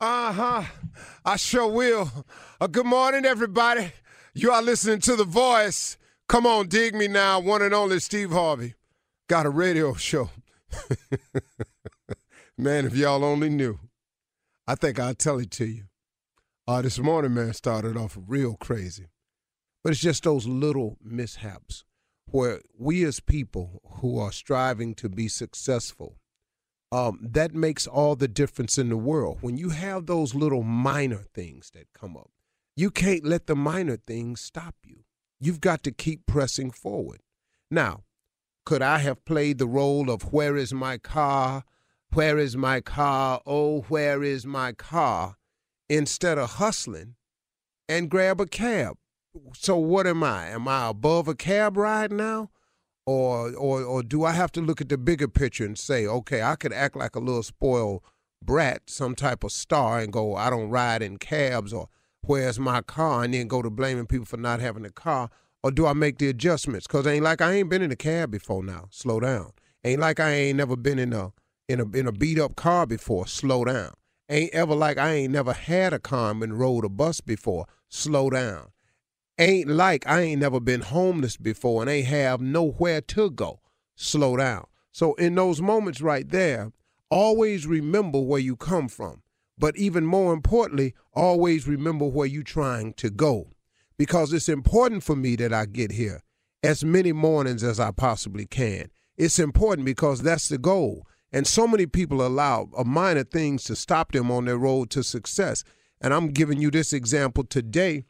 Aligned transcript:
Uh 0.00 0.32
huh. 0.32 0.64
I 1.24 1.36
sure 1.36 1.68
will. 1.68 2.10
Uh, 2.60 2.66
good 2.66 2.84
morning, 2.84 3.24
everybody. 3.24 3.92
You 4.34 4.50
are 4.50 4.60
listening 4.60 4.98
to 5.02 5.14
The 5.14 5.24
Voice. 5.24 5.96
Come 6.28 6.46
on, 6.46 6.66
dig 6.66 6.96
me 6.96 7.06
now. 7.06 7.38
One 7.38 7.62
and 7.62 7.72
only 7.72 8.00
Steve 8.00 8.32
Harvey. 8.32 8.74
Got 9.28 9.46
a 9.46 9.50
radio 9.50 9.94
show. 9.94 10.30
man, 12.58 12.86
if 12.86 12.96
y'all 12.96 13.24
only 13.24 13.48
knew. 13.48 13.78
I 14.66 14.74
think 14.74 14.98
I'll 14.98 15.14
tell 15.14 15.38
it 15.38 15.52
to 15.52 15.66
you. 15.66 15.84
Uh, 16.66 16.82
this 16.82 16.98
morning, 16.98 17.34
man, 17.34 17.52
started 17.52 17.96
off 17.96 18.18
real 18.26 18.56
crazy. 18.56 19.06
But 19.84 19.92
it's 19.92 20.00
just 20.00 20.24
those 20.24 20.46
little 20.46 20.98
mishaps 21.02 21.84
where 22.26 22.62
we 22.76 23.04
as 23.04 23.20
people 23.20 23.80
who 24.00 24.18
are 24.18 24.32
striving 24.32 24.94
to 24.96 25.08
be 25.08 25.28
successful 25.28 26.18
um, 26.94 27.18
that 27.20 27.52
makes 27.52 27.88
all 27.88 28.14
the 28.14 28.28
difference 28.28 28.78
in 28.78 28.88
the 28.88 28.96
world. 28.96 29.38
When 29.40 29.56
you 29.56 29.70
have 29.70 30.06
those 30.06 30.32
little 30.32 30.62
minor 30.62 31.24
things 31.34 31.70
that 31.70 31.92
come 31.92 32.16
up, 32.16 32.30
you 32.76 32.92
can't 32.92 33.24
let 33.24 33.48
the 33.48 33.56
minor 33.56 33.96
things 33.96 34.40
stop 34.40 34.76
you. 34.84 34.98
You've 35.40 35.60
got 35.60 35.82
to 35.82 35.90
keep 35.90 36.24
pressing 36.24 36.70
forward. 36.70 37.20
Now, 37.68 38.04
could 38.64 38.80
I 38.80 38.98
have 38.98 39.24
played 39.24 39.58
the 39.58 39.66
role 39.66 40.08
of 40.08 40.32
where 40.32 40.56
is 40.56 40.72
my 40.72 40.98
car? 40.98 41.64
Where 42.12 42.38
is 42.38 42.56
my 42.56 42.80
car? 42.80 43.40
Oh, 43.44 43.80
where 43.88 44.22
is 44.22 44.46
my 44.46 44.70
car? 44.70 45.34
Instead 45.88 46.38
of 46.38 46.52
hustling 46.52 47.16
and 47.88 48.08
grab 48.08 48.40
a 48.40 48.46
cab. 48.46 48.98
So 49.54 49.76
what 49.76 50.06
am 50.06 50.22
I? 50.22 50.46
Am 50.46 50.68
I 50.68 50.90
above 50.90 51.26
a 51.26 51.34
cab 51.34 51.76
ride 51.76 52.12
now? 52.12 52.50
Or 53.06 53.54
or 53.54 53.82
or 53.82 54.02
do 54.02 54.24
I 54.24 54.32
have 54.32 54.52
to 54.52 54.60
look 54.60 54.80
at 54.80 54.88
the 54.88 54.98
bigger 54.98 55.28
picture 55.28 55.64
and 55.64 55.78
say, 55.78 56.06
okay, 56.06 56.42
I 56.42 56.56
could 56.56 56.72
act 56.72 56.96
like 56.96 57.16
a 57.16 57.20
little 57.20 57.42
spoiled 57.42 58.02
brat, 58.42 58.82
some 58.86 59.14
type 59.14 59.44
of 59.44 59.52
star, 59.52 59.98
and 60.00 60.12
go, 60.12 60.36
I 60.36 60.50
don't 60.50 60.70
ride 60.70 61.02
in 61.02 61.16
cabs, 61.18 61.72
or 61.72 61.88
where's 62.22 62.58
my 62.58 62.82
car, 62.82 63.24
and 63.24 63.34
then 63.34 63.48
go 63.48 63.62
to 63.62 63.70
blaming 63.70 64.06
people 64.06 64.26
for 64.26 64.36
not 64.36 64.60
having 64.60 64.84
a 64.84 64.90
car, 64.90 65.30
or 65.62 65.70
do 65.70 65.86
I 65.86 65.92
make 65.92 66.18
the 66.18 66.28
adjustments? 66.28 66.86
Cause 66.86 67.06
ain't 67.06 67.24
like 67.24 67.40
I 67.40 67.52
ain't 67.52 67.70
been 67.70 67.82
in 67.82 67.92
a 67.92 67.96
cab 67.96 68.30
before. 68.30 68.62
Now, 68.62 68.88
slow 68.90 69.20
down. 69.20 69.52
Ain't 69.82 70.00
like 70.00 70.20
I 70.20 70.30
ain't 70.30 70.56
never 70.56 70.76
been 70.76 70.98
in 70.98 71.12
a 71.12 71.32
in 71.68 71.80
a 71.80 71.88
in 71.96 72.06
a 72.06 72.12
beat 72.12 72.38
up 72.38 72.56
car 72.56 72.86
before. 72.86 73.26
Slow 73.26 73.64
down. 73.64 73.92
Ain't 74.28 74.54
ever 74.54 74.74
like 74.74 74.96
I 74.96 75.12
ain't 75.12 75.32
never 75.32 75.52
had 75.52 75.92
a 75.92 75.98
car 75.98 76.30
and 76.30 76.58
rode 76.58 76.84
a 76.84 76.88
bus 76.88 77.20
before. 77.20 77.66
Slow 77.88 78.30
down 78.30 78.68
ain't 79.38 79.68
like 79.68 80.06
I 80.06 80.20
ain't 80.20 80.40
never 80.40 80.60
been 80.60 80.80
homeless 80.80 81.36
before 81.36 81.82
and 81.82 81.90
ain't 81.90 82.06
have 82.06 82.40
nowhere 82.40 83.00
to 83.00 83.30
go. 83.30 83.60
Slow 83.96 84.36
down. 84.36 84.66
So 84.92 85.14
in 85.14 85.34
those 85.34 85.60
moments 85.60 86.00
right 86.00 86.28
there, 86.28 86.72
always 87.10 87.66
remember 87.66 88.20
where 88.20 88.40
you 88.40 88.56
come 88.56 88.88
from. 88.88 89.22
But 89.58 89.76
even 89.76 90.04
more 90.04 90.32
importantly, 90.32 90.94
always 91.12 91.68
remember 91.68 92.06
where 92.06 92.26
you're 92.26 92.42
trying 92.42 92.92
to 92.94 93.10
go. 93.10 93.50
Because 93.96 94.32
it's 94.32 94.48
important 94.48 95.04
for 95.04 95.14
me 95.14 95.36
that 95.36 95.52
I 95.52 95.66
get 95.66 95.92
here 95.92 96.22
as 96.62 96.84
many 96.84 97.12
mornings 97.12 97.62
as 97.62 97.78
I 97.78 97.90
possibly 97.92 98.46
can. 98.46 98.90
It's 99.16 99.38
important 99.38 99.84
because 99.84 100.22
that's 100.22 100.48
the 100.48 100.58
goal. 100.58 101.06
And 101.32 101.46
so 101.46 101.66
many 101.66 101.86
people 101.86 102.24
allow 102.24 102.68
uh, 102.76 102.84
minor 102.84 103.24
things 103.24 103.64
to 103.64 103.76
stop 103.76 104.12
them 104.12 104.30
on 104.30 104.44
their 104.44 104.56
road 104.56 104.90
to 104.90 105.02
success. 105.02 105.62
And 106.00 106.14
I'm 106.14 106.28
giving 106.28 106.60
you 106.60 106.70
this 106.70 106.92
example 106.92 107.44
today 107.44 108.04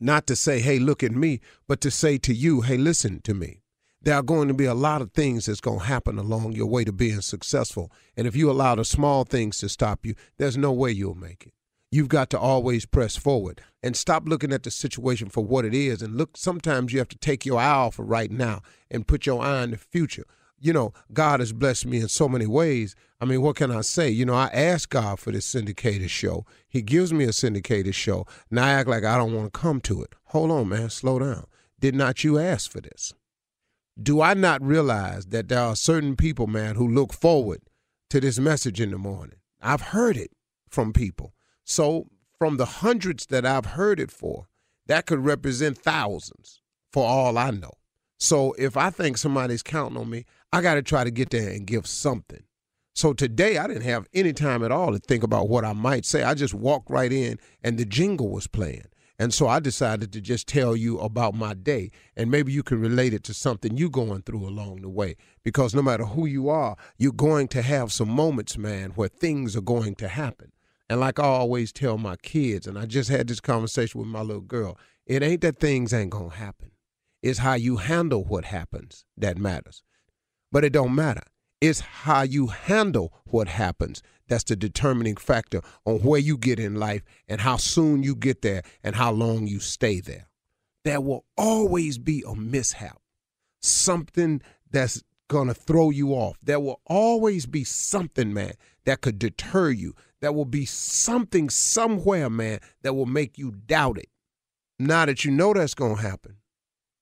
not 0.00 0.26
to 0.26 0.36
say, 0.36 0.60
hey, 0.60 0.78
look 0.78 1.02
at 1.02 1.12
me, 1.12 1.40
but 1.68 1.80
to 1.82 1.90
say 1.90 2.18
to 2.18 2.34
you, 2.34 2.62
hey, 2.62 2.76
listen 2.76 3.20
to 3.22 3.34
me. 3.34 3.62
There 4.02 4.14
are 4.14 4.22
going 4.22 4.48
to 4.48 4.54
be 4.54 4.64
a 4.64 4.74
lot 4.74 5.02
of 5.02 5.12
things 5.12 5.44
that's 5.44 5.60
going 5.60 5.80
to 5.80 5.84
happen 5.84 6.16
along 6.18 6.52
your 6.52 6.66
way 6.66 6.84
to 6.84 6.92
being 6.92 7.20
successful. 7.20 7.92
And 8.16 8.26
if 8.26 8.34
you 8.34 8.50
allow 8.50 8.74
the 8.74 8.84
small 8.84 9.24
things 9.24 9.58
to 9.58 9.68
stop 9.68 10.06
you, 10.06 10.14
there's 10.38 10.56
no 10.56 10.72
way 10.72 10.90
you'll 10.90 11.14
make 11.14 11.44
it. 11.46 11.52
You've 11.92 12.08
got 12.08 12.30
to 12.30 12.38
always 12.38 12.86
press 12.86 13.16
forward 13.16 13.60
and 13.82 13.94
stop 13.94 14.22
looking 14.26 14.52
at 14.52 14.62
the 14.62 14.70
situation 14.70 15.28
for 15.28 15.44
what 15.44 15.66
it 15.66 15.74
is. 15.74 16.00
And 16.00 16.16
look, 16.16 16.36
sometimes 16.36 16.92
you 16.92 16.98
have 16.98 17.08
to 17.08 17.18
take 17.18 17.44
your 17.44 17.58
eye 17.58 17.70
off 17.70 17.98
of 17.98 18.08
right 18.08 18.30
now 18.30 18.62
and 18.90 19.06
put 19.06 19.26
your 19.26 19.42
eye 19.42 19.62
on 19.62 19.72
the 19.72 19.76
future 19.76 20.24
you 20.60 20.72
know, 20.72 20.92
God 21.12 21.40
has 21.40 21.52
blessed 21.52 21.86
me 21.86 22.00
in 22.00 22.08
so 22.08 22.28
many 22.28 22.46
ways. 22.46 22.94
I 23.20 23.24
mean, 23.24 23.42
what 23.42 23.56
can 23.56 23.70
I 23.70 23.80
say? 23.80 24.10
You 24.10 24.26
know, 24.26 24.34
I 24.34 24.48
asked 24.48 24.90
God 24.90 25.18
for 25.18 25.32
this 25.32 25.46
syndicated 25.46 26.10
show. 26.10 26.44
He 26.68 26.82
gives 26.82 27.12
me 27.12 27.24
a 27.24 27.32
syndicated 27.32 27.94
show. 27.94 28.26
Now 28.50 28.66
I 28.66 28.70
act 28.70 28.88
like 28.88 29.04
I 29.04 29.16
don't 29.16 29.34
want 29.34 29.52
to 29.52 29.58
come 29.58 29.80
to 29.82 30.02
it. 30.02 30.14
Hold 30.26 30.50
on, 30.50 30.68
man. 30.68 30.90
Slow 30.90 31.18
down. 31.18 31.46
Did 31.80 31.94
not 31.94 32.24
you 32.24 32.38
ask 32.38 32.70
for 32.70 32.80
this? 32.80 33.14
Do 34.00 34.20
I 34.20 34.34
not 34.34 34.62
realize 34.62 35.26
that 35.26 35.48
there 35.48 35.60
are 35.60 35.76
certain 35.76 36.14
people, 36.16 36.46
man, 36.46 36.76
who 36.76 36.86
look 36.86 37.12
forward 37.12 37.60
to 38.10 38.20
this 38.20 38.38
message 38.38 38.80
in 38.80 38.90
the 38.90 38.98
morning. 38.98 39.36
I've 39.62 39.80
heard 39.80 40.16
it 40.16 40.32
from 40.68 40.92
people. 40.92 41.32
So, 41.64 42.08
from 42.38 42.56
the 42.56 42.66
hundreds 42.66 43.26
that 43.26 43.46
I've 43.46 43.66
heard 43.66 44.00
it 44.00 44.10
for, 44.10 44.46
that 44.86 45.06
could 45.06 45.24
represent 45.24 45.78
thousands 45.78 46.60
for 46.92 47.06
all 47.06 47.38
I 47.38 47.50
know. 47.50 47.72
So, 48.18 48.52
if 48.58 48.76
I 48.76 48.90
think 48.90 49.16
somebody's 49.16 49.62
counting 49.62 49.96
on 49.96 50.10
me, 50.10 50.26
I 50.52 50.62
got 50.62 50.74
to 50.74 50.82
try 50.82 51.04
to 51.04 51.10
get 51.10 51.30
there 51.30 51.50
and 51.50 51.66
give 51.66 51.86
something. 51.86 52.42
So 52.94 53.12
today 53.12 53.56
I 53.58 53.68
didn't 53.68 53.84
have 53.84 54.08
any 54.12 54.32
time 54.32 54.64
at 54.64 54.72
all 54.72 54.92
to 54.92 54.98
think 54.98 55.22
about 55.22 55.48
what 55.48 55.64
I 55.64 55.72
might 55.72 56.04
say. 56.04 56.24
I 56.24 56.34
just 56.34 56.54
walked 56.54 56.90
right 56.90 57.12
in 57.12 57.38
and 57.62 57.78
the 57.78 57.84
jingle 57.84 58.30
was 58.30 58.48
playing. 58.48 58.86
And 59.16 59.32
so 59.34 59.46
I 59.46 59.60
decided 59.60 60.12
to 60.12 60.20
just 60.20 60.48
tell 60.48 60.74
you 60.74 60.98
about 60.98 61.34
my 61.34 61.54
day. 61.54 61.90
And 62.16 62.30
maybe 62.30 62.52
you 62.52 62.62
can 62.62 62.80
relate 62.80 63.12
it 63.12 63.22
to 63.24 63.34
something 63.34 63.76
you're 63.76 63.90
going 63.90 64.22
through 64.22 64.48
along 64.48 64.80
the 64.80 64.88
way. 64.88 65.16
Because 65.44 65.74
no 65.74 65.82
matter 65.82 66.06
who 66.06 66.26
you 66.26 66.48
are, 66.48 66.74
you're 66.96 67.12
going 67.12 67.46
to 67.48 67.62
have 67.62 67.92
some 67.92 68.08
moments, 68.08 68.56
man, 68.56 68.90
where 68.92 69.08
things 69.08 69.54
are 69.56 69.60
going 69.60 69.94
to 69.96 70.08
happen. 70.08 70.52
And 70.88 71.00
like 71.00 71.20
I 71.20 71.24
always 71.24 71.70
tell 71.70 71.98
my 71.98 72.16
kids, 72.16 72.66
and 72.66 72.78
I 72.78 72.86
just 72.86 73.10
had 73.10 73.28
this 73.28 73.40
conversation 73.40 74.00
with 74.00 74.08
my 74.08 74.22
little 74.22 74.40
girl, 74.40 74.78
it 75.06 75.22
ain't 75.22 75.42
that 75.42 75.60
things 75.60 75.92
ain't 75.92 76.10
going 76.10 76.30
to 76.30 76.36
happen. 76.36 76.70
It's 77.22 77.40
how 77.40 77.54
you 77.54 77.76
handle 77.76 78.24
what 78.24 78.46
happens 78.46 79.04
that 79.18 79.36
matters. 79.36 79.82
But 80.52 80.64
it 80.64 80.72
don't 80.72 80.94
matter. 80.94 81.22
It's 81.60 81.80
how 81.80 82.22
you 82.22 82.48
handle 82.48 83.12
what 83.26 83.48
happens 83.48 84.02
that's 84.30 84.44
the 84.44 84.56
determining 84.56 85.16
factor 85.16 85.60
on 85.84 85.98
where 85.98 86.20
you 86.20 86.38
get 86.38 86.58
in 86.58 86.76
life 86.76 87.02
and 87.28 87.40
how 87.40 87.56
soon 87.56 88.02
you 88.02 88.14
get 88.14 88.42
there 88.42 88.62
and 88.82 88.94
how 88.94 89.10
long 89.10 89.46
you 89.46 89.58
stay 89.58 90.00
there. 90.00 90.28
There 90.84 91.00
will 91.00 91.26
always 91.36 91.98
be 91.98 92.24
a 92.26 92.34
mishap, 92.34 92.98
something 93.60 94.40
that's 94.70 95.02
going 95.28 95.48
to 95.48 95.54
throw 95.54 95.90
you 95.90 96.12
off. 96.12 96.38
There 96.42 96.60
will 96.60 96.80
always 96.86 97.46
be 97.46 97.64
something, 97.64 98.32
man, 98.32 98.54
that 98.84 99.00
could 99.00 99.18
deter 99.18 99.70
you. 99.70 99.94
There 100.20 100.32
will 100.32 100.46
be 100.46 100.64
something 100.64 101.50
somewhere, 101.50 102.30
man, 102.30 102.60
that 102.82 102.94
will 102.94 103.06
make 103.06 103.36
you 103.36 103.50
doubt 103.50 103.98
it. 103.98 104.08
Now 104.78 105.06
that 105.06 105.24
you 105.24 105.30
know 105.30 105.52
that's 105.52 105.74
going 105.74 105.96
to 105.96 106.02
happen, 106.02 106.36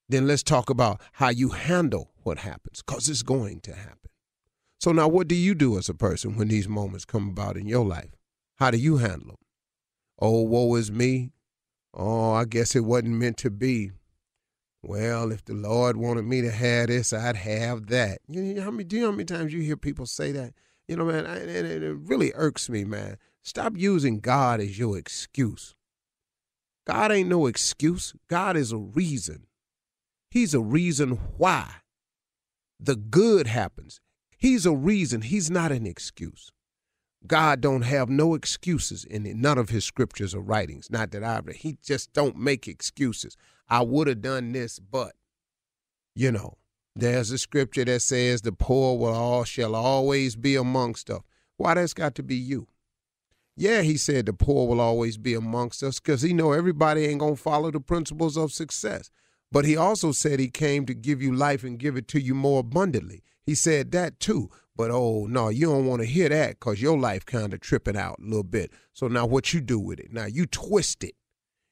then 0.08 0.26
let's 0.26 0.42
talk 0.42 0.70
about 0.70 1.00
how 1.12 1.28
you 1.28 1.50
handle 1.50 2.10
what 2.22 2.38
happens 2.38 2.82
because 2.82 3.08
it's 3.08 3.22
going 3.22 3.60
to 3.60 3.74
happen. 3.74 4.10
So 4.80 4.92
now, 4.92 5.08
what 5.08 5.28
do 5.28 5.34
you 5.34 5.54
do 5.54 5.76
as 5.76 5.88
a 5.88 5.94
person 5.94 6.36
when 6.36 6.48
these 6.48 6.68
moments 6.68 7.04
come 7.04 7.28
about 7.28 7.56
in 7.56 7.66
your 7.66 7.84
life? 7.84 8.14
How 8.56 8.70
do 8.70 8.78
you 8.78 8.98
handle 8.98 9.28
them? 9.28 9.36
Oh, 10.20 10.42
woe 10.42 10.74
is 10.76 10.90
me. 10.90 11.32
Oh, 11.94 12.32
I 12.32 12.44
guess 12.44 12.76
it 12.76 12.84
wasn't 12.84 13.14
meant 13.14 13.36
to 13.38 13.50
be. 13.50 13.90
Well, 14.82 15.32
if 15.32 15.44
the 15.44 15.54
Lord 15.54 15.96
wanted 15.96 16.22
me 16.22 16.40
to 16.42 16.50
have 16.50 16.86
this, 16.86 17.12
I'd 17.12 17.36
have 17.36 17.88
that. 17.88 18.20
You 18.28 18.54
know 18.54 18.62
how 18.62 18.70
many? 18.70 18.84
Do 18.84 18.96
you 18.96 19.02
know 19.02 19.08
how 19.08 19.16
many 19.16 19.24
times 19.24 19.52
you 19.52 19.60
hear 19.60 19.76
people 19.76 20.06
say 20.06 20.30
that? 20.32 20.54
You 20.86 20.96
know, 20.96 21.04
man, 21.04 21.26
and 21.26 21.50
it 21.50 21.96
really 22.04 22.32
irks 22.34 22.68
me, 22.68 22.84
man. 22.84 23.18
Stop 23.42 23.76
using 23.76 24.20
God 24.20 24.60
as 24.60 24.78
your 24.78 24.96
excuse. 24.96 25.74
God 26.86 27.10
ain't 27.10 27.28
no 27.28 27.46
excuse. 27.46 28.14
God 28.28 28.56
is 28.56 28.72
a 28.72 28.78
reason. 28.78 29.47
He's 30.30 30.54
a 30.54 30.60
reason 30.60 31.18
why 31.36 31.76
the 32.78 32.96
good 32.96 33.46
happens. 33.46 34.00
He's 34.36 34.66
a 34.66 34.74
reason. 34.74 35.22
He's 35.22 35.50
not 35.50 35.72
an 35.72 35.86
excuse. 35.86 36.52
God 37.26 37.60
don't 37.60 37.82
have 37.82 38.08
no 38.08 38.34
excuses 38.34 39.04
in 39.04 39.40
none 39.40 39.58
of 39.58 39.70
his 39.70 39.84
scriptures 39.84 40.34
or 40.34 40.40
writings. 40.40 40.90
Not 40.90 41.10
that 41.10 41.24
I've 41.24 41.46
read. 41.46 41.56
he 41.56 41.78
just 41.82 42.12
don't 42.12 42.36
make 42.36 42.68
excuses. 42.68 43.36
I 43.68 43.82
would 43.82 44.06
have 44.06 44.22
done 44.22 44.52
this, 44.52 44.78
but 44.78 45.12
you 46.14 46.30
know, 46.30 46.54
there's 46.94 47.30
a 47.30 47.38
scripture 47.38 47.84
that 47.84 48.02
says 48.02 48.42
the 48.42 48.52
poor 48.52 48.98
will 48.98 49.14
all 49.14 49.44
shall 49.44 49.74
always 49.74 50.36
be 50.36 50.56
amongst 50.56 51.10
us. 51.10 51.20
Why 51.56 51.74
that's 51.74 51.94
got 51.94 52.14
to 52.16 52.22
be 52.22 52.36
you? 52.36 52.68
Yeah, 53.56 53.82
he 53.82 53.96
said 53.96 54.26
the 54.26 54.32
poor 54.32 54.68
will 54.68 54.80
always 54.80 55.18
be 55.18 55.34
amongst 55.34 55.82
us 55.82 55.98
because 55.98 56.22
he 56.22 56.32
know 56.32 56.52
everybody 56.52 57.04
ain't 57.04 57.18
gonna 57.18 57.34
follow 57.34 57.72
the 57.72 57.80
principles 57.80 58.36
of 58.36 58.52
success. 58.52 59.10
But 59.50 59.64
he 59.64 59.76
also 59.76 60.12
said 60.12 60.40
he 60.40 60.50
came 60.50 60.84
to 60.86 60.94
give 60.94 61.22
you 61.22 61.34
life 61.34 61.64
and 61.64 61.78
give 61.78 61.96
it 61.96 62.08
to 62.08 62.20
you 62.20 62.34
more 62.34 62.60
abundantly. 62.60 63.22
He 63.44 63.54
said 63.54 63.92
that 63.92 64.20
too. 64.20 64.50
But 64.76 64.90
oh 64.92 65.26
no, 65.28 65.48
you 65.48 65.66
don't 65.66 65.86
want 65.86 66.02
to 66.02 66.06
hear 66.06 66.28
that 66.28 66.60
because 66.60 66.80
your 66.80 66.98
life 66.98 67.26
kind 67.26 67.52
of 67.52 67.60
tripping 67.60 67.96
out 67.96 68.18
a 68.20 68.24
little 68.24 68.44
bit. 68.44 68.72
So 68.92 69.08
now 69.08 69.26
what 69.26 69.52
you 69.52 69.60
do 69.60 69.78
with 69.78 69.98
it? 69.98 70.12
Now 70.12 70.26
you 70.26 70.46
twist 70.46 71.02
it 71.02 71.14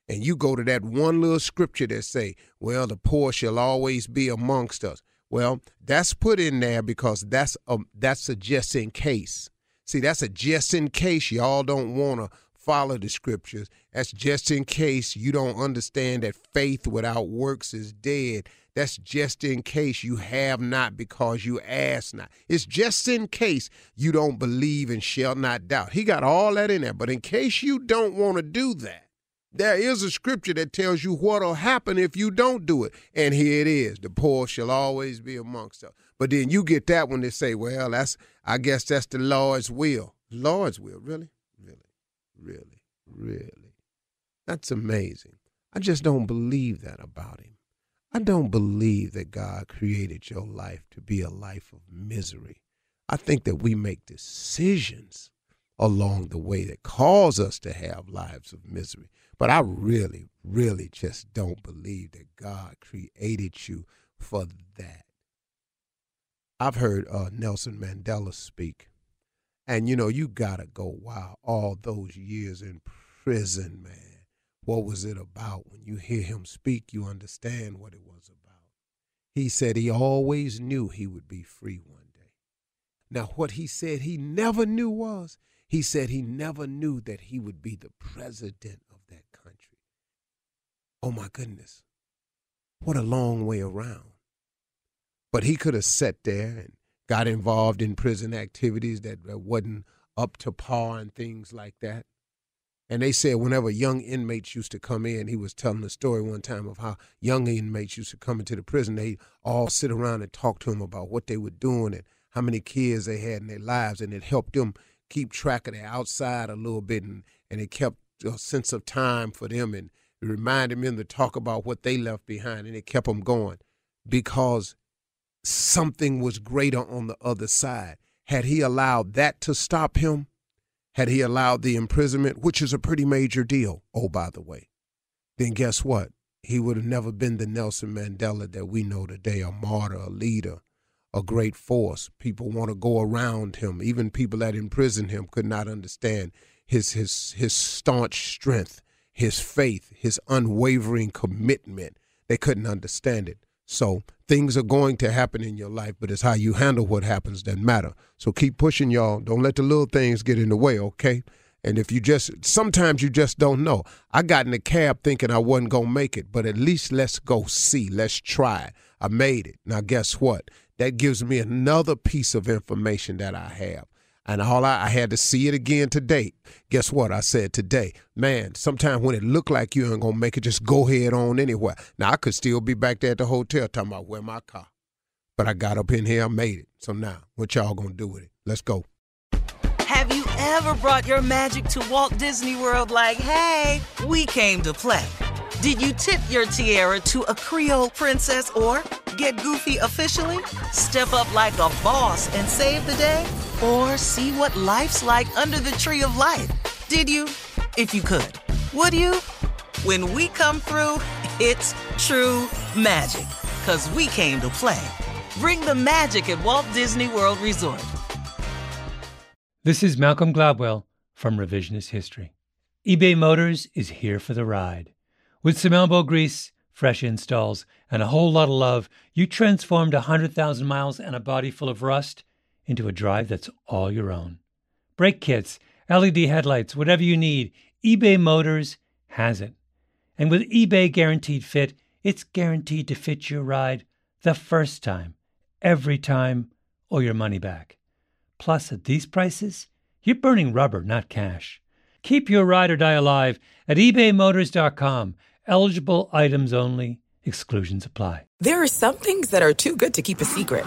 and 0.08 0.24
you 0.24 0.36
go 0.36 0.56
to 0.56 0.64
that 0.64 0.82
one 0.82 1.20
little 1.20 1.38
scripture 1.38 1.86
that 1.88 2.02
say, 2.02 2.34
well, 2.58 2.86
the 2.86 2.96
poor 2.96 3.32
shall 3.32 3.58
always 3.58 4.06
be 4.06 4.28
amongst 4.28 4.84
us. 4.84 5.02
Well, 5.28 5.60
that's 5.84 6.14
put 6.14 6.40
in 6.40 6.60
there 6.60 6.82
because 6.82 7.22
that's 7.22 7.56
a 7.66 7.78
that's 7.94 8.28
a 8.28 8.36
just 8.36 8.74
in 8.74 8.90
case. 8.90 9.50
See, 9.84 10.00
that's 10.00 10.22
a 10.22 10.28
just 10.28 10.74
in 10.74 10.90
case 10.90 11.30
y'all 11.30 11.62
don't 11.62 11.94
want 11.94 12.20
to 12.20 12.36
follow 12.66 12.98
the 12.98 13.08
scriptures. 13.08 13.68
That's 13.92 14.12
just 14.12 14.50
in 14.50 14.64
case 14.64 15.16
you 15.16 15.32
don't 15.32 15.56
understand 15.56 16.24
that 16.24 16.36
faith 16.52 16.86
without 16.86 17.28
works 17.28 17.72
is 17.72 17.92
dead. 17.92 18.48
That's 18.74 18.98
just 18.98 19.42
in 19.42 19.62
case 19.62 20.04
you 20.04 20.16
have 20.16 20.60
not 20.60 20.98
because 20.98 21.46
you 21.46 21.60
ask 21.62 22.12
not. 22.12 22.28
It's 22.46 22.66
just 22.66 23.08
in 23.08 23.28
case 23.28 23.70
you 23.94 24.12
don't 24.12 24.38
believe 24.38 24.90
and 24.90 25.02
shall 25.02 25.34
not 25.34 25.66
doubt. 25.66 25.94
He 25.94 26.04
got 26.04 26.22
all 26.22 26.52
that 26.54 26.70
in 26.70 26.82
there. 26.82 26.92
But 26.92 27.08
in 27.08 27.22
case 27.22 27.62
you 27.62 27.78
don't 27.78 28.16
want 28.16 28.36
to 28.36 28.42
do 28.42 28.74
that, 28.74 29.04
there 29.50 29.78
is 29.78 30.02
a 30.02 30.10
scripture 30.10 30.52
that 30.54 30.74
tells 30.74 31.02
you 31.02 31.14
what'll 31.14 31.54
happen 31.54 31.96
if 31.96 32.14
you 32.14 32.30
don't 32.30 32.66
do 32.66 32.84
it. 32.84 32.92
And 33.14 33.32
here 33.32 33.62
it 33.62 33.66
is 33.66 33.98
the 33.98 34.10
poor 34.10 34.46
shall 34.46 34.70
always 34.70 35.20
be 35.20 35.36
amongst 35.36 35.82
us. 35.82 35.92
But 36.18 36.28
then 36.28 36.50
you 36.50 36.62
get 36.62 36.86
that 36.88 37.08
when 37.08 37.22
they 37.22 37.30
say, 37.30 37.54
well, 37.54 37.90
that's 37.90 38.18
I 38.44 38.58
guess 38.58 38.84
that's 38.84 39.06
the 39.06 39.18
Lord's 39.18 39.70
will. 39.70 40.14
Lord's 40.30 40.78
will, 40.78 41.00
really? 41.00 41.30
Really, 42.40 42.82
really. 43.06 43.74
That's 44.46 44.70
amazing. 44.70 45.36
I 45.72 45.78
just 45.78 46.02
don't 46.02 46.26
believe 46.26 46.82
that 46.82 47.00
about 47.00 47.40
him. 47.40 47.56
I 48.12 48.20
don't 48.20 48.50
believe 48.50 49.12
that 49.12 49.30
God 49.30 49.68
created 49.68 50.30
your 50.30 50.46
life 50.46 50.84
to 50.92 51.00
be 51.00 51.20
a 51.20 51.28
life 51.28 51.72
of 51.72 51.80
misery. 51.90 52.62
I 53.08 53.16
think 53.16 53.44
that 53.44 53.62
we 53.62 53.74
make 53.74 54.06
decisions 54.06 55.30
along 55.78 56.28
the 56.28 56.38
way 56.38 56.64
that 56.64 56.82
cause 56.82 57.38
us 57.38 57.58
to 57.60 57.72
have 57.72 58.08
lives 58.08 58.52
of 58.52 58.64
misery. 58.64 59.10
But 59.38 59.50
I 59.50 59.60
really, 59.60 60.30
really 60.42 60.88
just 60.90 61.32
don't 61.34 61.62
believe 61.62 62.12
that 62.12 62.34
God 62.36 62.76
created 62.80 63.68
you 63.68 63.84
for 64.18 64.46
that. 64.78 65.04
I've 66.58 66.76
heard 66.76 67.06
uh, 67.10 67.28
Nelson 67.30 67.74
Mandela 67.74 68.32
speak, 68.32 68.88
and 69.66 69.88
you 69.88 69.96
know, 69.96 70.08
you 70.08 70.28
gotta 70.28 70.66
go, 70.66 70.96
wow, 71.00 71.36
all 71.42 71.78
those 71.80 72.16
years 72.16 72.62
in 72.62 72.80
prison, 73.24 73.82
man 73.82 74.16
what 74.66 74.84
was 74.84 75.04
it 75.04 75.16
about? 75.16 75.70
When 75.70 75.84
you 75.84 75.96
hear 75.96 76.22
him 76.22 76.44
speak, 76.44 76.92
you 76.92 77.04
understand 77.04 77.78
what 77.78 77.94
it 77.94 78.02
was 78.04 78.28
about. 78.28 78.64
He 79.32 79.48
said 79.48 79.76
he 79.76 79.88
always 79.88 80.58
knew 80.58 80.88
he 80.88 81.06
would 81.06 81.28
be 81.28 81.44
free 81.44 81.78
one 81.78 82.08
day. 82.12 82.32
Now, 83.08 83.26
what 83.36 83.52
he 83.52 83.68
said 83.68 84.00
he 84.00 84.18
never 84.18 84.66
knew 84.66 84.90
was 84.90 85.38
he 85.68 85.82
said 85.82 86.08
he 86.08 86.20
never 86.20 86.66
knew 86.66 87.00
that 87.02 87.22
he 87.22 87.38
would 87.38 87.62
be 87.62 87.76
the 87.76 87.92
president 88.00 88.82
of 88.90 88.98
that 89.08 89.30
country. 89.32 89.78
Oh 91.00 91.12
my 91.12 91.28
goodness. 91.32 91.84
What 92.80 92.96
a 92.96 93.02
long 93.02 93.46
way 93.46 93.60
around. 93.60 94.14
But 95.32 95.44
he 95.44 95.54
could 95.54 95.74
have 95.74 95.84
sat 95.84 96.24
there 96.24 96.58
and 96.58 96.72
got 97.08 97.28
involved 97.28 97.80
in 97.82 97.94
prison 97.94 98.34
activities 98.34 99.00
that 99.02 99.18
wasn't 99.24 99.84
up 100.16 100.36
to 100.38 100.52
par 100.52 100.98
and 100.98 101.14
things 101.14 101.52
like 101.52 101.74
that. 101.80 102.04
And 102.88 103.02
they 103.02 103.12
said 103.12 103.36
whenever 103.36 103.68
young 103.68 104.00
inmates 104.00 104.54
used 104.54 104.70
to 104.72 104.78
come 104.78 105.06
in, 105.06 105.26
he 105.26 105.36
was 105.36 105.52
telling 105.54 105.82
a 105.82 105.90
story 105.90 106.22
one 106.22 106.40
time 106.40 106.68
of 106.68 106.78
how 106.78 106.96
young 107.20 107.48
inmates 107.48 107.96
used 107.96 108.10
to 108.10 108.16
come 108.16 108.38
into 108.38 108.54
the 108.54 108.62
prison. 108.62 108.94
They 108.94 109.18
all 109.44 109.68
sit 109.68 109.90
around 109.90 110.22
and 110.22 110.32
talk 110.32 110.60
to 110.60 110.70
him 110.70 110.80
about 110.80 111.10
what 111.10 111.26
they 111.26 111.36
were 111.36 111.50
doing 111.50 111.94
and 111.94 112.04
how 112.30 112.42
many 112.42 112.60
kids 112.60 113.06
they 113.06 113.18
had 113.18 113.42
in 113.42 113.48
their 113.48 113.58
lives, 113.58 114.00
and 114.00 114.12
it 114.12 114.22
helped 114.22 114.52
them 114.52 114.74
keep 115.08 115.32
track 115.32 115.66
of 115.66 115.74
the 115.74 115.82
outside 115.82 116.50
a 116.50 116.54
little 116.54 116.82
bit, 116.82 117.02
and, 117.02 117.24
and 117.50 117.60
it 117.60 117.70
kept 117.70 117.96
a 118.24 118.38
sense 118.38 118.72
of 118.72 118.84
time 118.84 119.32
for 119.32 119.48
them, 119.48 119.74
and 119.74 119.90
it 120.22 120.26
reminded 120.26 120.80
them 120.80 120.96
to 120.96 121.04
talk 121.04 121.34
about 121.34 121.64
what 121.64 121.82
they 121.82 121.96
left 121.96 122.26
behind, 122.26 122.66
and 122.66 122.76
it 122.76 122.86
kept 122.86 123.06
them 123.06 123.20
going 123.20 123.58
because 124.08 124.76
something 125.46 126.20
was 126.20 126.38
greater 126.38 126.88
on 126.88 127.06
the 127.06 127.16
other 127.20 127.46
side. 127.46 127.96
Had 128.24 128.44
he 128.44 128.60
allowed 128.60 129.14
that 129.14 129.40
to 129.42 129.54
stop 129.54 129.96
him, 129.96 130.26
had 130.94 131.08
he 131.08 131.20
allowed 131.20 131.62
the 131.62 131.76
imprisonment, 131.76 132.38
which 132.38 132.60
is 132.60 132.72
a 132.72 132.78
pretty 132.78 133.04
major 133.04 133.44
deal, 133.44 133.82
oh, 133.94 134.08
by 134.08 134.30
the 134.30 134.40
way, 134.40 134.68
then 135.38 135.50
guess 135.50 135.84
what? 135.84 136.08
He 136.42 136.58
would 136.58 136.76
have 136.76 136.86
never 136.86 137.12
been 137.12 137.36
the 137.36 137.46
Nelson 137.46 137.94
Mandela 137.94 138.50
that 138.52 138.66
we 138.66 138.82
know 138.82 139.06
today, 139.06 139.40
a 139.40 139.50
martyr, 139.50 139.96
a 139.96 140.08
leader, 140.08 140.58
a 141.12 141.22
great 141.22 141.56
force. 141.56 142.10
People 142.18 142.50
want 142.50 142.68
to 142.68 142.74
go 142.74 143.00
around 143.00 143.56
him. 143.56 143.82
Even 143.82 144.10
people 144.10 144.38
that 144.40 144.54
imprisoned 144.54 145.10
him 145.10 145.26
could 145.30 145.46
not 145.46 145.68
understand 145.68 146.32
his 146.66 146.92
his 146.92 147.32
his 147.32 147.52
staunch 147.52 148.28
strength, 148.32 148.80
his 149.12 149.40
faith, 149.40 149.92
his 149.96 150.20
unwavering 150.28 151.10
commitment. 151.10 151.98
They 152.28 152.36
couldn't 152.36 152.66
understand 152.66 153.28
it. 153.28 153.38
So 153.66 154.02
things 154.28 154.56
are 154.56 154.62
going 154.62 154.96
to 154.98 155.12
happen 155.12 155.42
in 155.42 155.56
your 155.56 155.68
life, 155.68 155.94
but 156.00 156.10
it's 156.10 156.22
how 156.22 156.34
you 156.34 156.54
handle 156.54 156.86
what 156.86 157.02
happens 157.02 157.42
that 157.42 157.58
matter. 157.58 157.92
So 158.16 158.32
keep 158.32 158.56
pushing, 158.56 158.90
y'all. 158.90 159.20
Don't 159.20 159.42
let 159.42 159.56
the 159.56 159.62
little 159.62 159.86
things 159.86 160.22
get 160.22 160.38
in 160.38 160.48
the 160.48 160.56
way, 160.56 160.78
okay? 160.78 161.22
And 161.64 161.78
if 161.78 161.90
you 161.90 162.00
just 162.00 162.44
sometimes 162.44 163.02
you 163.02 163.10
just 163.10 163.38
don't 163.38 163.64
know. 163.64 163.82
I 164.12 164.22
got 164.22 164.46
in 164.46 164.52
the 164.52 164.60
cab 164.60 165.02
thinking 165.02 165.32
I 165.32 165.38
wasn't 165.38 165.70
gonna 165.70 165.88
make 165.88 166.16
it, 166.16 166.30
but 166.30 166.46
at 166.46 166.56
least 166.56 166.92
let's 166.92 167.18
go 167.18 167.44
see. 167.44 167.88
Let's 167.88 168.20
try. 168.20 168.70
I 169.00 169.08
made 169.08 169.48
it. 169.48 169.56
Now 169.66 169.80
guess 169.80 170.20
what? 170.20 170.48
That 170.78 170.96
gives 170.96 171.24
me 171.24 171.40
another 171.40 171.96
piece 171.96 172.36
of 172.36 172.48
information 172.48 173.16
that 173.16 173.34
I 173.34 173.48
have. 173.48 173.86
And 174.26 174.42
all 174.42 174.64
I, 174.64 174.84
I, 174.84 174.88
had 174.88 175.10
to 175.10 175.16
see 175.16 175.46
it 175.46 175.54
again 175.54 175.88
today. 175.88 176.32
Guess 176.70 176.92
what? 176.92 177.12
I 177.12 177.20
said 177.20 177.52
today, 177.52 177.92
man, 178.16 178.56
sometimes 178.56 179.00
when 179.00 179.14
it 179.14 179.22
look 179.22 179.50
like 179.50 179.76
you 179.76 179.90
ain't 179.92 180.00
gonna 180.00 180.16
make 180.16 180.36
it, 180.36 180.42
just 180.42 180.64
go 180.64 180.84
head 180.84 181.14
on 181.14 181.38
anywhere. 181.38 181.76
Now 181.96 182.10
I 182.10 182.16
could 182.16 182.34
still 182.34 182.60
be 182.60 182.74
back 182.74 183.00
there 183.00 183.12
at 183.12 183.18
the 183.18 183.26
hotel 183.26 183.68
talking 183.68 183.92
about 183.92 184.08
where 184.08 184.22
my 184.22 184.40
car. 184.40 184.66
But 185.38 185.46
I 185.46 185.54
got 185.54 185.78
up 185.78 185.92
in 185.92 186.06
here, 186.06 186.24
I 186.24 186.28
made 186.28 186.58
it. 186.58 186.66
So 186.80 186.92
now, 186.92 187.18
what 187.36 187.54
y'all 187.54 187.74
gonna 187.74 187.94
do 187.94 188.08
with 188.08 188.24
it? 188.24 188.30
Let's 188.44 188.62
go. 188.62 188.84
Have 189.80 190.12
you 190.12 190.24
ever 190.38 190.74
brought 190.74 191.06
your 191.06 191.22
magic 191.22 191.66
to 191.66 191.86
Walt 191.88 192.18
Disney 192.18 192.56
World 192.56 192.90
like, 192.90 193.18
hey, 193.18 193.80
we 194.06 194.26
came 194.26 194.60
to 194.62 194.72
play? 194.72 195.06
Did 195.62 195.80
you 195.80 195.92
tip 195.92 196.20
your 196.28 196.46
tiara 196.46 197.00
to 197.00 197.22
a 197.22 197.34
Creole 197.34 197.90
princess 197.90 198.50
or 198.50 198.82
get 199.16 199.40
goofy 199.42 199.76
officially? 199.76 200.38
Step 200.72 201.12
up 201.12 201.32
like 201.34 201.54
a 201.54 201.70
boss 201.82 202.34
and 202.34 202.48
save 202.48 202.84
the 202.86 202.94
day? 202.94 203.24
Or 203.64 203.96
see 203.96 204.32
what 204.32 204.54
life's 204.54 205.02
like 205.02 205.34
under 205.34 205.58
the 205.58 205.70
tree 205.72 206.02
of 206.02 206.18
life? 206.18 206.86
Did 206.90 207.08
you? 207.08 207.24
If 207.78 207.94
you 207.94 208.02
could. 208.02 208.32
Would 208.74 208.92
you? 208.92 209.14
When 209.82 210.12
we 210.12 210.28
come 210.28 210.60
through, 210.60 211.00
it's 211.40 211.74
true 211.96 212.50
magic. 212.76 213.26
Cause 213.64 213.90
we 213.92 214.08
came 214.08 214.42
to 214.42 214.50
play. 214.50 214.86
Bring 215.40 215.62
the 215.62 215.74
magic 215.74 216.28
at 216.28 216.42
Walt 216.44 216.66
Disney 216.74 217.08
World 217.08 217.38
Resort. 217.38 217.82
This 219.64 219.82
is 219.82 219.96
Malcolm 219.96 220.34
Gladwell 220.34 220.84
from 221.14 221.38
Revisionist 221.38 221.88
History. 221.88 222.34
eBay 222.86 223.16
Motors 223.16 223.68
is 223.74 223.88
here 223.88 224.20
for 224.20 224.34
the 224.34 224.44
ride. 224.44 224.92
With 225.42 225.56
some 225.56 225.72
elbow 225.72 226.02
grease, 226.02 226.52
fresh 226.74 227.02
installs, 227.02 227.64
and 227.90 228.02
a 228.02 228.08
whole 228.08 228.30
lot 228.30 228.50
of 228.50 228.54
love, 228.54 228.90
you 229.14 229.26
transformed 229.26 229.94
a 229.94 230.04
100,000 230.04 230.66
miles 230.66 231.00
and 231.00 231.16
a 231.16 231.20
body 231.20 231.50
full 231.50 231.70
of 231.70 231.82
rust 231.82 232.22
into 232.66 232.88
a 232.88 232.92
drive 232.92 233.28
that's 233.28 233.50
all 233.66 233.90
your 233.90 234.10
own. 234.10 234.38
Brake 234.96 235.20
kits, 235.20 235.58
LED 235.88 236.16
headlights, 236.16 236.74
whatever 236.74 237.02
you 237.02 237.16
need, 237.16 237.52
eBay 237.84 238.18
Motors 238.18 238.78
has 239.08 239.40
it. 239.40 239.54
And 240.18 240.30
with 240.30 240.50
eBay 240.50 240.90
Guaranteed 240.90 241.44
Fit, 241.44 241.74
it's 242.02 242.24
guaranteed 242.24 242.88
to 242.88 242.94
fit 242.94 243.30
your 243.30 243.42
ride 243.42 243.84
the 244.22 244.34
first 244.34 244.82
time, 244.82 245.14
every 245.62 245.98
time, 245.98 246.50
or 246.88 247.02
your 247.02 247.14
money 247.14 247.38
back. 247.38 247.76
Plus, 248.38 248.72
at 248.72 248.84
these 248.84 249.06
prices, 249.06 249.68
you're 250.02 250.16
burning 250.16 250.52
rubber, 250.52 250.82
not 250.82 251.08
cash. 251.08 251.60
Keep 252.02 252.30
your 252.30 252.44
ride 252.44 252.70
or 252.70 252.76
die 252.76 252.92
alive 252.92 253.38
at 253.66 253.76
ebaymotors.com. 253.76 255.14
Eligible 255.46 256.08
items 256.12 256.52
only, 256.52 257.00
exclusions 257.24 257.84
apply. 257.84 258.24
There 258.40 258.62
are 258.62 258.68
some 258.68 258.96
things 258.96 259.30
that 259.30 259.42
are 259.42 259.52
too 259.52 259.76
good 259.76 259.94
to 259.94 260.02
keep 260.02 260.20
a 260.20 260.24
secret. 260.24 260.66